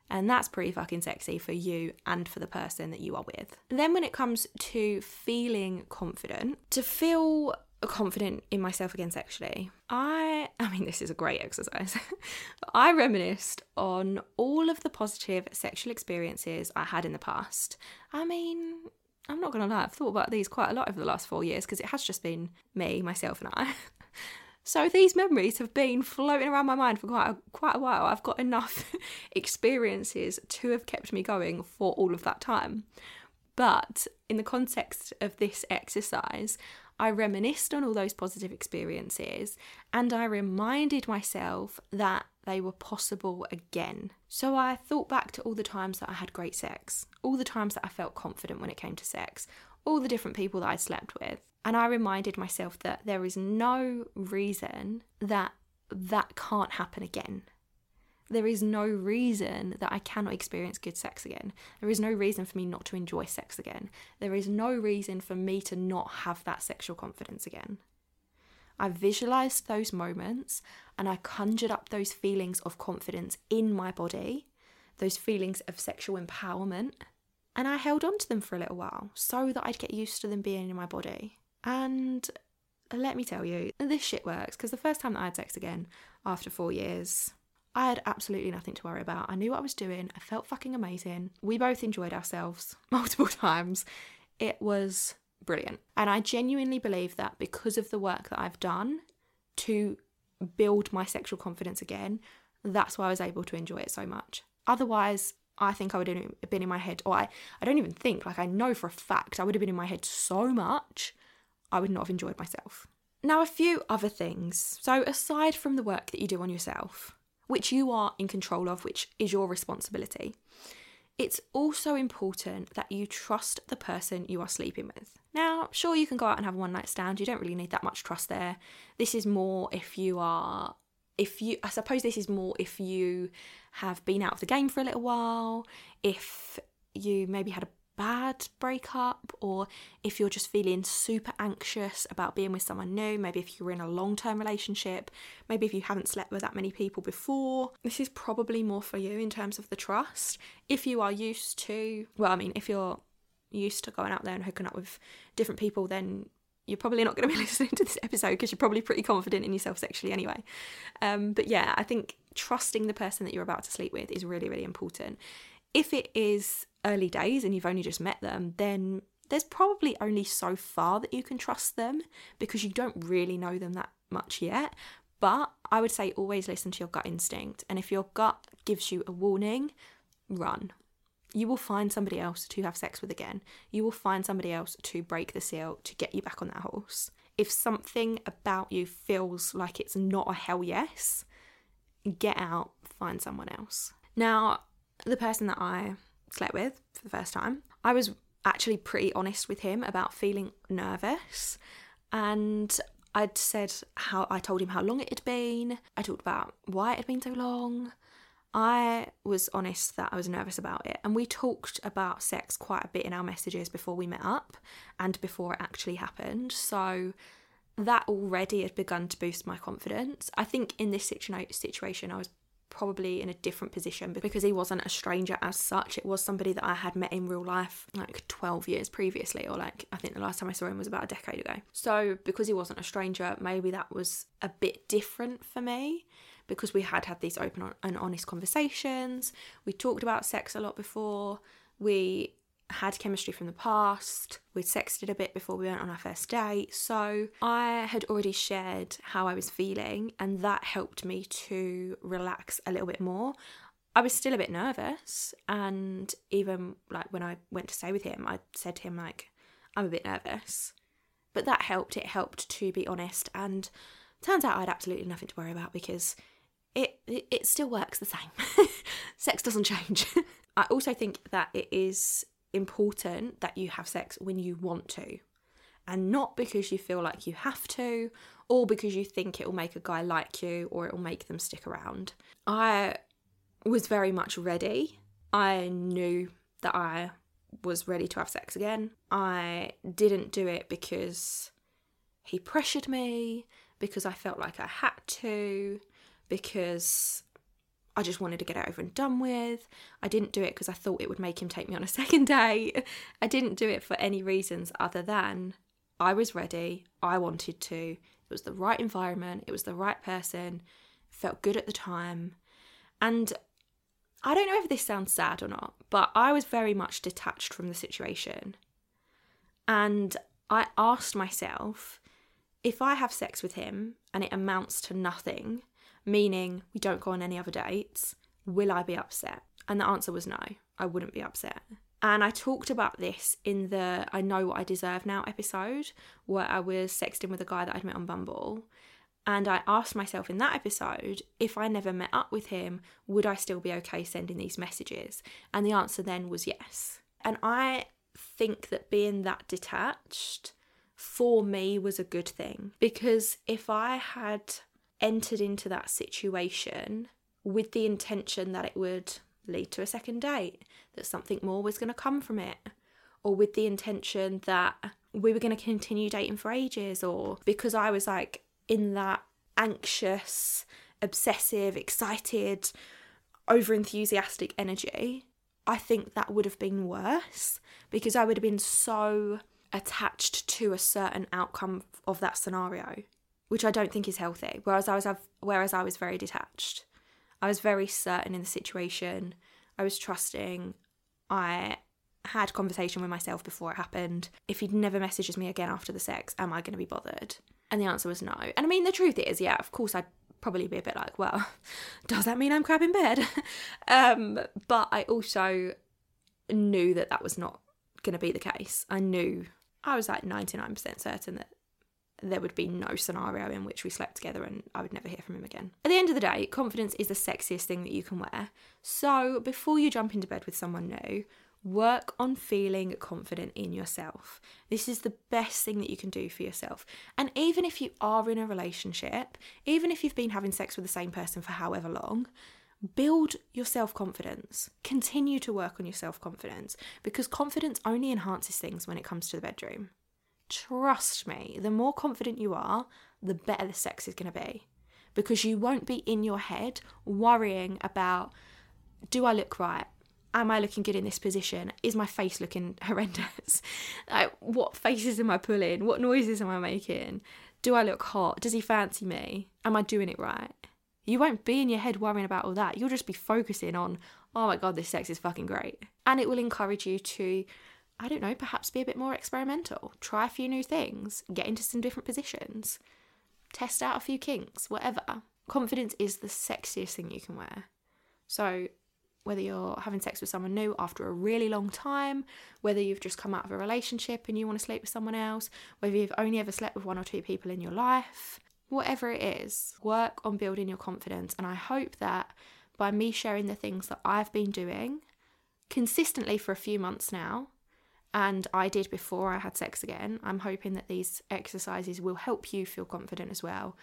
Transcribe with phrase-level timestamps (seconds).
[0.09, 3.57] And that's pretty fucking sexy for you and for the person that you are with.
[3.69, 7.55] Then, when it comes to feeling confident, to feel
[7.87, 11.97] confident in myself again sexually, I I mean this is a great exercise.
[12.75, 17.77] I reminisced on all of the positive sexual experiences I had in the past.
[18.13, 18.75] I mean,
[19.29, 21.45] I'm not gonna lie, I've thought about these quite a lot over the last four
[21.45, 23.75] years because it has just been me, myself, and I.
[24.67, 28.05] So these memories have been floating around my mind for quite a, quite a while.
[28.05, 28.93] I've got enough
[29.31, 32.83] experiences to have kept me going for all of that time.
[33.55, 36.59] But in the context of this exercise,
[36.99, 39.57] I reminisced on all those positive experiences
[39.93, 44.13] and I reminded myself that they were possible again.
[44.29, 47.45] So I thought back to all the times that I had great sex, all the
[47.45, 49.47] times that I felt confident when it came to sex,
[49.85, 51.41] all the different people that I'd slept with.
[51.65, 55.53] And I reminded myself that there is no reason that
[55.91, 57.43] that can't happen again.
[58.29, 61.53] There is no reason that I cannot experience good sex again.
[61.81, 63.89] There is no reason for me not to enjoy sex again.
[64.19, 67.79] There is no reason for me to not have that sexual confidence again.
[68.79, 70.61] I visualized those moments
[70.99, 74.47] and I conjured up those feelings of confidence in my body,
[74.99, 76.93] those feelings of sexual empowerment,
[77.55, 80.21] and I held on to them for a little while so that I'd get used
[80.21, 81.39] to them being in my body.
[81.65, 82.29] And
[82.93, 85.57] let me tell you, this shit works because the first time that I had sex
[85.57, 85.87] again
[86.25, 87.33] after four years,
[87.77, 89.27] I had absolutely nothing to worry about.
[89.29, 90.11] I knew what I was doing.
[90.17, 91.31] I felt fucking amazing.
[91.43, 93.85] We both enjoyed ourselves multiple times.
[94.39, 95.15] It was
[95.45, 95.81] brilliant.
[95.95, 99.01] And I genuinely believe that because of the work that I've done
[99.57, 99.99] to
[100.57, 102.21] build my sexual confidence again,
[102.65, 104.43] that's why I was able to enjoy it so much.
[104.67, 107.29] Otherwise, I think I would have been in my head, or I,
[107.61, 109.77] I don't even think, like I know for a fact, I would have been in
[109.77, 111.15] my head so much,
[111.71, 112.87] I would not have enjoyed myself.
[113.23, 114.79] Now, a few other things.
[114.81, 117.17] So, aside from the work that you do on yourself,
[117.47, 120.35] which you are in control of, which is your responsibility.
[121.19, 125.15] It's also important that you trust the person you are sleeping with.
[125.35, 127.21] Now, sure, you can go out and have a one night stand.
[127.21, 128.57] You don't really need that much trust there.
[128.99, 130.75] This is more if you are,
[131.17, 133.31] if you, I suppose this is more if you
[133.73, 135.67] have been out of the game for a little while,
[136.03, 136.59] if
[136.93, 139.67] you maybe had a bad breakup, or
[140.03, 143.81] if you're just feeling super anxious about being with someone new, maybe if you're in
[143.81, 145.11] a long term relationship,
[145.49, 148.99] maybe if you haven't slept with that many people before, this is probably more for
[148.99, 150.39] you in terms of the trust.
[150.69, 153.01] If you are used to, well, I mean, if you're
[153.51, 154.99] used to going out there and hooking up with
[155.35, 156.27] different people, then
[156.67, 159.45] you're probably not going to be listening to this episode because you're probably pretty confident
[159.45, 160.43] in yourself sexually anyway.
[161.01, 164.25] Um, but yeah, I think trusting the person that you're about to sleep with is
[164.25, 165.19] really, really important.
[165.75, 170.25] If it is early days and you've only just met them, then there's probably only
[170.25, 172.01] so far that you can trust them
[172.39, 174.75] because you don't really know them that much yet.
[175.21, 177.65] But I would say always listen to your gut instinct.
[177.69, 179.73] And if your gut gives you a warning,
[180.29, 180.73] run.
[181.35, 183.43] You will find somebody else to have sex with again.
[183.71, 186.59] You will find somebody else to break the seal to get you back on that
[186.59, 187.11] horse.
[187.37, 191.25] If something about you feels like it's not a hell yes,
[192.19, 193.93] get out, find someone else.
[194.15, 194.61] Now,
[195.05, 195.97] the person that I
[196.31, 198.13] slept with for the first time, I was
[198.45, 201.59] actually pretty honest with him about feeling nervous.
[202.13, 202.79] And
[203.15, 205.79] I'd said how I told him how long it had been.
[205.97, 207.93] I talked about why it had been so long.
[208.55, 210.99] I was honest that I was nervous about it.
[211.05, 214.57] And we talked about sex quite a bit in our messages before we met up
[214.99, 216.53] and before it actually happened.
[216.53, 217.13] So
[217.77, 220.31] that already had begun to boost my confidence.
[220.37, 222.31] I think in this situ- situation, I was
[222.71, 225.99] probably in a different position because he wasn't a stranger as such.
[225.99, 229.57] It was somebody that I had met in real life like 12 years previously, or
[229.57, 231.61] like I think the last time I saw him was about a decade ago.
[231.73, 236.07] So, because he wasn't a stranger, maybe that was a bit different for me
[236.47, 239.33] because we had had these open and honest conversations.
[239.65, 241.41] We talked about sex a lot before.
[241.79, 242.35] We
[242.71, 244.41] had chemistry from the past.
[244.55, 246.75] We'd sexted a bit before we went on our first date.
[246.75, 252.61] So I had already shared how I was feeling, and that helped me to relax
[252.67, 253.35] a little bit more.
[253.95, 258.03] I was still a bit nervous, and even like when I went to stay with
[258.03, 259.31] him, I said to him, like,
[259.77, 260.73] I'm a bit nervous.
[261.33, 261.97] But that helped.
[261.97, 263.71] It helped to be honest, and
[264.21, 266.17] turns out I had absolutely nothing to worry about because
[266.75, 268.31] it, it, it still works the same.
[269.17, 270.07] Sex doesn't change.
[270.57, 272.25] I also think that it is
[272.57, 275.19] important that you have sex when you want to
[275.87, 278.11] and not because you feel like you have to
[278.49, 281.29] or because you think it will make a guy like you or it will make
[281.29, 282.13] them stick around.
[282.47, 282.97] I
[283.65, 284.99] was very much ready.
[285.33, 286.31] I knew
[286.63, 287.11] that I
[287.65, 288.91] was ready to have sex again.
[289.11, 291.51] I didn't do it because
[292.23, 293.47] he pressured me,
[293.79, 295.81] because I felt like I had to,
[296.29, 297.23] because
[297.97, 299.69] I just wanted to get it over and done with.
[300.03, 301.87] I didn't do it because I thought it would make him take me on a
[302.01, 302.85] second date.
[303.23, 305.55] I didn't do it for any reasons other than
[305.99, 306.85] I was ready.
[307.03, 307.77] I wanted to.
[307.77, 309.45] It was the right environment.
[309.47, 310.63] It was the right person.
[311.09, 312.35] Felt good at the time.
[313.01, 313.33] And
[314.23, 317.55] I don't know if this sounds sad or not, but I was very much detached
[317.55, 318.57] from the situation.
[319.69, 320.17] And
[320.51, 322.01] I asked myself
[322.63, 325.63] if I have sex with him and it amounts to nothing,
[326.07, 328.15] meaning we don't go on any other dates,
[328.47, 329.43] will I be upset?
[329.69, 330.39] And the answer was no,
[330.79, 331.61] I wouldn't be upset.
[332.03, 335.93] And I talked about this in the I Know What I Deserve Now episode,
[336.27, 338.65] where I was sexting with a guy that I'd met on Bumble.
[339.27, 343.27] And I asked myself in that episode, if I never met up with him, would
[343.27, 345.23] I still be okay sending these messages?
[345.53, 347.01] And the answer then was yes.
[347.25, 350.53] And I think that being that detached
[350.95, 354.55] for me was a good thing because if I had
[355.01, 357.09] entered into that situation
[357.45, 360.63] with the intention that it would lead to a second date,
[360.95, 362.57] that something more was going to come from it,
[363.23, 364.75] or with the intention that
[365.13, 369.23] we were going to continue dating for ages, or because I was like in that
[369.57, 370.67] anxious,
[371.01, 372.71] obsessive, excited,
[373.49, 375.25] over enthusiastic energy,
[375.67, 379.41] I think that would have been worse because I would have been so
[379.73, 383.03] attached to a certain outcome of that scenario
[383.49, 384.61] which I don't think is healthy.
[384.65, 385.07] Whereas I was
[385.41, 386.85] whereas I was very detached.
[387.41, 389.35] I was very certain in the situation.
[389.79, 390.75] I was trusting.
[391.29, 391.79] I
[392.27, 394.29] had conversation with myself before it happened.
[394.49, 397.37] If he'd never messages me again after the sex, am I going to be bothered?
[397.71, 398.35] And the answer was no.
[398.57, 400.07] And I mean, the truth is, yeah, of course, I'd
[400.41, 401.47] probably be a bit like, well,
[402.07, 403.27] does that mean I'm crap in bed?
[403.89, 405.75] um, but I also
[406.51, 407.61] knew that that was not
[408.03, 408.87] going to be the case.
[408.89, 409.47] I knew
[409.85, 411.49] I was like 99% certain that
[412.23, 415.21] there would be no scenario in which we slept together and I would never hear
[415.25, 415.71] from him again.
[415.85, 418.51] At the end of the day, confidence is the sexiest thing that you can wear.
[418.83, 421.25] So before you jump into bed with someone new,
[421.63, 424.41] work on feeling confident in yourself.
[424.71, 426.87] This is the best thing that you can do for yourself.
[427.19, 430.85] And even if you are in a relationship, even if you've been having sex with
[430.85, 432.29] the same person for however long,
[432.95, 434.71] build your self confidence.
[434.85, 439.29] Continue to work on your self confidence because confidence only enhances things when it comes
[439.29, 439.91] to the bedroom.
[440.49, 442.87] Trust me, the more confident you are,
[443.23, 444.67] the better the sex is going to be.
[445.15, 448.33] Because you won't be in your head worrying about
[449.11, 449.87] do I look right?
[450.35, 451.73] Am I looking good in this position?
[451.83, 453.63] Is my face looking horrendous?
[454.11, 455.85] like, what faces am I pulling?
[455.85, 457.23] What noises am I making?
[457.63, 458.41] Do I look hot?
[458.41, 459.49] Does he fancy me?
[459.65, 460.53] Am I doing it right?
[461.07, 462.79] You won't be in your head worrying about all that.
[462.79, 463.99] You'll just be focusing on,
[464.35, 465.79] oh my God, this sex is fucking great.
[466.05, 467.45] And it will encourage you to
[467.99, 471.47] I don't know, perhaps be a bit more experimental, try a few new things, get
[471.47, 472.79] into some different positions,
[473.53, 475.23] test out a few kinks, whatever.
[475.49, 477.65] Confidence is the sexiest thing you can wear.
[478.27, 478.69] So
[479.27, 482.25] whether you're having sex with someone new after a really long time,
[482.61, 485.15] whether you've just come out of a relationship and you want to sleep with someone
[485.15, 489.11] else, whether you've only ever slept with one or two people in your life, whatever
[489.11, 491.35] it is, work on building your confidence.
[491.39, 492.31] And I hope that
[492.77, 495.01] by me sharing the things that I've been doing
[495.71, 497.49] consistently for a few months now,
[498.17, 502.51] and I did before I had sex again, I'm hoping that these exercises will help
[502.51, 503.77] you feel confident as well.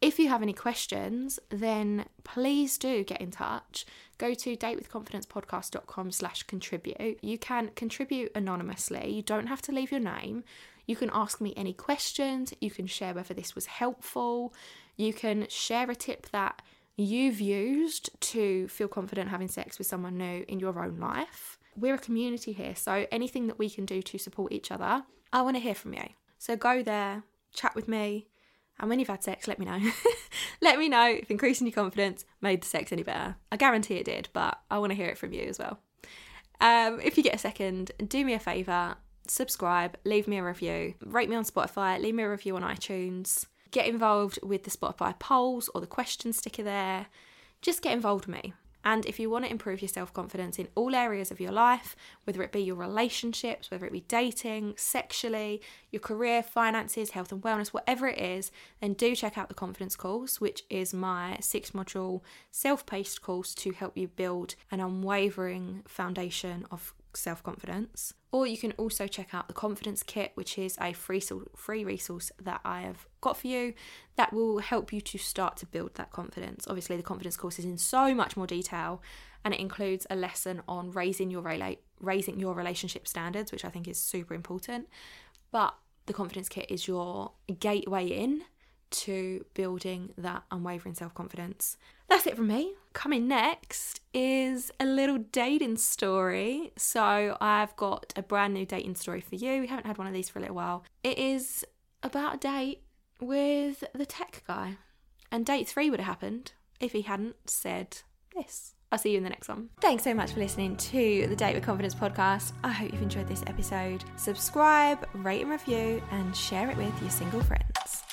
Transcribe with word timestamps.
If 0.00 0.16
you 0.20 0.28
have 0.28 0.42
any 0.42 0.52
questions, 0.52 1.40
then 1.48 2.04
please 2.22 2.78
do 2.78 3.02
get 3.02 3.20
in 3.20 3.32
touch. 3.32 3.84
Go 4.16 4.32
to 4.32 4.56
datewithconfidencepodcast.com 4.56 6.12
slash 6.12 6.44
contribute. 6.44 7.18
You 7.20 7.36
can 7.36 7.72
contribute 7.74 8.30
anonymously. 8.36 9.10
You 9.10 9.22
don't 9.22 9.48
have 9.48 9.62
to 9.62 9.72
leave 9.72 9.90
your 9.90 9.98
name. 9.98 10.44
You 10.86 10.94
can 10.94 11.10
ask 11.12 11.40
me 11.40 11.52
any 11.56 11.72
questions. 11.72 12.54
You 12.60 12.70
can 12.70 12.86
share 12.86 13.12
whether 13.12 13.34
this 13.34 13.56
was 13.56 13.66
helpful. 13.66 14.54
You 14.96 15.12
can 15.12 15.48
share 15.48 15.90
a 15.90 15.96
tip 15.96 16.30
that 16.30 16.62
you've 16.96 17.40
used 17.40 18.10
to 18.20 18.68
feel 18.68 18.86
confident 18.86 19.30
having 19.30 19.48
sex 19.48 19.78
with 19.78 19.88
someone 19.88 20.16
new 20.16 20.44
in 20.46 20.60
your 20.60 20.78
own 20.78 21.00
life. 21.00 21.58
We're 21.76 21.94
a 21.94 21.98
community 21.98 22.52
here, 22.52 22.74
so 22.74 23.06
anything 23.10 23.46
that 23.48 23.58
we 23.58 23.68
can 23.68 23.84
do 23.84 24.02
to 24.02 24.18
support 24.18 24.52
each 24.52 24.70
other, 24.70 25.04
I 25.32 25.42
want 25.42 25.56
to 25.56 25.62
hear 25.62 25.74
from 25.74 25.94
you. 25.94 26.08
So 26.38 26.56
go 26.56 26.82
there, 26.82 27.24
chat 27.52 27.74
with 27.74 27.88
me, 27.88 28.28
and 28.78 28.88
when 28.88 28.98
you've 28.98 29.08
had 29.08 29.22
sex, 29.22 29.46
let 29.46 29.58
me 29.58 29.66
know. 29.66 29.78
let 30.60 30.78
me 30.78 30.88
know 30.88 31.06
if 31.06 31.30
increasing 31.30 31.66
your 31.66 31.74
confidence 31.74 32.24
made 32.40 32.62
the 32.62 32.66
sex 32.66 32.92
any 32.92 33.02
better. 33.02 33.36
I 33.52 33.56
guarantee 33.56 33.94
it 33.94 34.04
did, 34.04 34.28
but 34.32 34.58
I 34.70 34.78
want 34.78 34.90
to 34.90 34.96
hear 34.96 35.08
it 35.08 35.18
from 35.18 35.32
you 35.32 35.42
as 35.42 35.58
well. 35.58 35.78
Um, 36.60 37.00
if 37.00 37.16
you 37.16 37.22
get 37.22 37.34
a 37.34 37.38
second, 37.38 37.92
do 38.06 38.24
me 38.24 38.34
a 38.34 38.38
favour, 38.38 38.96
subscribe, 39.26 39.96
leave 40.04 40.26
me 40.26 40.38
a 40.38 40.44
review, 40.44 40.94
rate 41.04 41.28
me 41.28 41.36
on 41.36 41.44
Spotify, 41.44 42.00
leave 42.00 42.14
me 42.14 42.22
a 42.22 42.30
review 42.30 42.56
on 42.56 42.62
iTunes, 42.62 43.46
get 43.70 43.86
involved 43.86 44.38
with 44.42 44.64
the 44.64 44.70
Spotify 44.70 45.18
polls 45.18 45.68
or 45.74 45.80
the 45.80 45.86
question 45.86 46.32
sticker 46.32 46.62
there. 46.62 47.06
Just 47.62 47.82
get 47.82 47.92
involved 47.92 48.26
with 48.26 48.36
me. 48.42 48.52
And 48.84 49.06
if 49.06 49.18
you 49.18 49.30
want 49.30 49.46
to 49.46 49.50
improve 49.50 49.80
your 49.80 49.88
self 49.88 50.12
confidence 50.12 50.58
in 50.58 50.68
all 50.74 50.94
areas 50.94 51.30
of 51.30 51.40
your 51.40 51.52
life, 51.52 51.96
whether 52.24 52.42
it 52.42 52.52
be 52.52 52.62
your 52.62 52.76
relationships, 52.76 53.70
whether 53.70 53.86
it 53.86 53.92
be 53.92 54.04
dating, 54.06 54.74
sexually, 54.76 55.62
your 55.90 56.00
career, 56.00 56.42
finances, 56.42 57.10
health 57.10 57.32
and 57.32 57.42
wellness, 57.42 57.68
whatever 57.68 58.06
it 58.08 58.18
is, 58.18 58.52
then 58.80 58.92
do 58.92 59.16
check 59.16 59.38
out 59.38 59.48
the 59.48 59.54
confidence 59.54 59.96
course, 59.96 60.40
which 60.40 60.64
is 60.68 60.92
my 60.92 61.38
six 61.40 61.70
module 61.70 62.20
self 62.50 62.84
paced 62.84 63.22
course 63.22 63.54
to 63.54 63.72
help 63.72 63.96
you 63.96 64.08
build 64.08 64.54
an 64.70 64.80
unwavering 64.80 65.82
foundation 65.86 66.66
of 66.70 66.94
self 67.16 67.42
confidence. 67.42 68.14
Or 68.32 68.46
you 68.46 68.58
can 68.58 68.72
also 68.72 69.06
check 69.06 69.32
out 69.32 69.46
the 69.46 69.54
Confidence 69.54 70.02
Kit, 70.02 70.32
which 70.34 70.58
is 70.58 70.76
a 70.80 70.92
free, 70.92 71.22
free 71.54 71.84
resource 71.84 72.32
that 72.42 72.60
I 72.64 72.82
have 72.82 73.06
got 73.20 73.36
for 73.36 73.46
you 73.46 73.74
that 74.16 74.32
will 74.32 74.58
help 74.58 74.92
you 74.92 75.00
to 75.00 75.18
start 75.18 75.56
to 75.58 75.66
build 75.66 75.94
that 75.94 76.10
confidence. 76.10 76.66
Obviously, 76.66 76.96
the 76.96 77.02
confidence 77.02 77.36
course 77.36 77.58
is 77.58 77.64
in 77.64 77.78
so 77.78 78.12
much 78.14 78.36
more 78.36 78.46
detail 78.46 79.00
and 79.44 79.54
it 79.54 79.60
includes 79.60 80.06
a 80.10 80.16
lesson 80.16 80.62
on 80.66 80.90
raising 80.90 81.30
your 81.30 81.42
rela- 81.42 81.78
raising 82.00 82.40
your 82.40 82.54
relationship 82.54 83.06
standards, 83.06 83.52
which 83.52 83.64
I 83.64 83.68
think 83.68 83.86
is 83.86 83.98
super 83.98 84.34
important. 84.34 84.88
But 85.52 85.74
the 86.06 86.12
confidence 86.12 86.48
kit 86.48 86.66
is 86.68 86.88
your 86.88 87.32
gateway 87.60 88.06
in 88.06 88.42
to 88.94 89.44
building 89.54 90.10
that 90.16 90.44
unwavering 90.50 90.94
self 90.94 91.14
confidence. 91.14 91.76
That's 92.08 92.26
it 92.26 92.36
from 92.36 92.48
me. 92.48 92.74
Coming 92.92 93.26
next 93.26 94.00
is 94.12 94.70
a 94.78 94.84
little 94.84 95.18
dating 95.18 95.78
story. 95.78 96.72
So, 96.76 97.36
I've 97.40 97.74
got 97.76 98.12
a 98.16 98.22
brand 98.22 98.54
new 98.54 98.66
dating 98.66 98.94
story 98.96 99.20
for 99.20 99.34
you. 99.34 99.60
We 99.60 99.66
haven't 99.66 99.86
had 99.86 99.98
one 99.98 100.06
of 100.06 100.12
these 100.12 100.28
for 100.28 100.38
a 100.38 100.42
little 100.42 100.56
while. 100.56 100.84
It 101.02 101.18
is 101.18 101.64
about 102.02 102.36
a 102.36 102.38
date 102.38 102.82
with 103.20 103.84
the 103.94 104.06
tech 104.06 104.42
guy. 104.46 104.76
And 105.32 105.44
date 105.44 105.68
three 105.68 105.90
would 105.90 106.00
have 106.00 106.06
happened 106.06 106.52
if 106.78 106.92
he 106.92 107.02
hadn't 107.02 107.36
said 107.50 107.98
this. 108.36 108.74
I'll 108.92 108.98
see 108.98 109.10
you 109.10 109.18
in 109.18 109.24
the 109.24 109.30
next 109.30 109.48
one. 109.48 109.70
Thanks 109.80 110.04
so 110.04 110.14
much 110.14 110.32
for 110.32 110.38
listening 110.38 110.76
to 110.76 111.26
the 111.26 111.34
Date 111.34 111.56
with 111.56 111.64
Confidence 111.64 111.96
podcast. 111.96 112.52
I 112.62 112.70
hope 112.70 112.92
you've 112.92 113.02
enjoyed 113.02 113.26
this 113.26 113.42
episode. 113.48 114.04
Subscribe, 114.16 115.04
rate 115.14 115.42
and 115.42 115.50
review, 115.50 116.00
and 116.12 116.36
share 116.36 116.70
it 116.70 116.76
with 116.76 116.94
your 117.02 117.10
single 117.10 117.42
friends. 117.42 118.03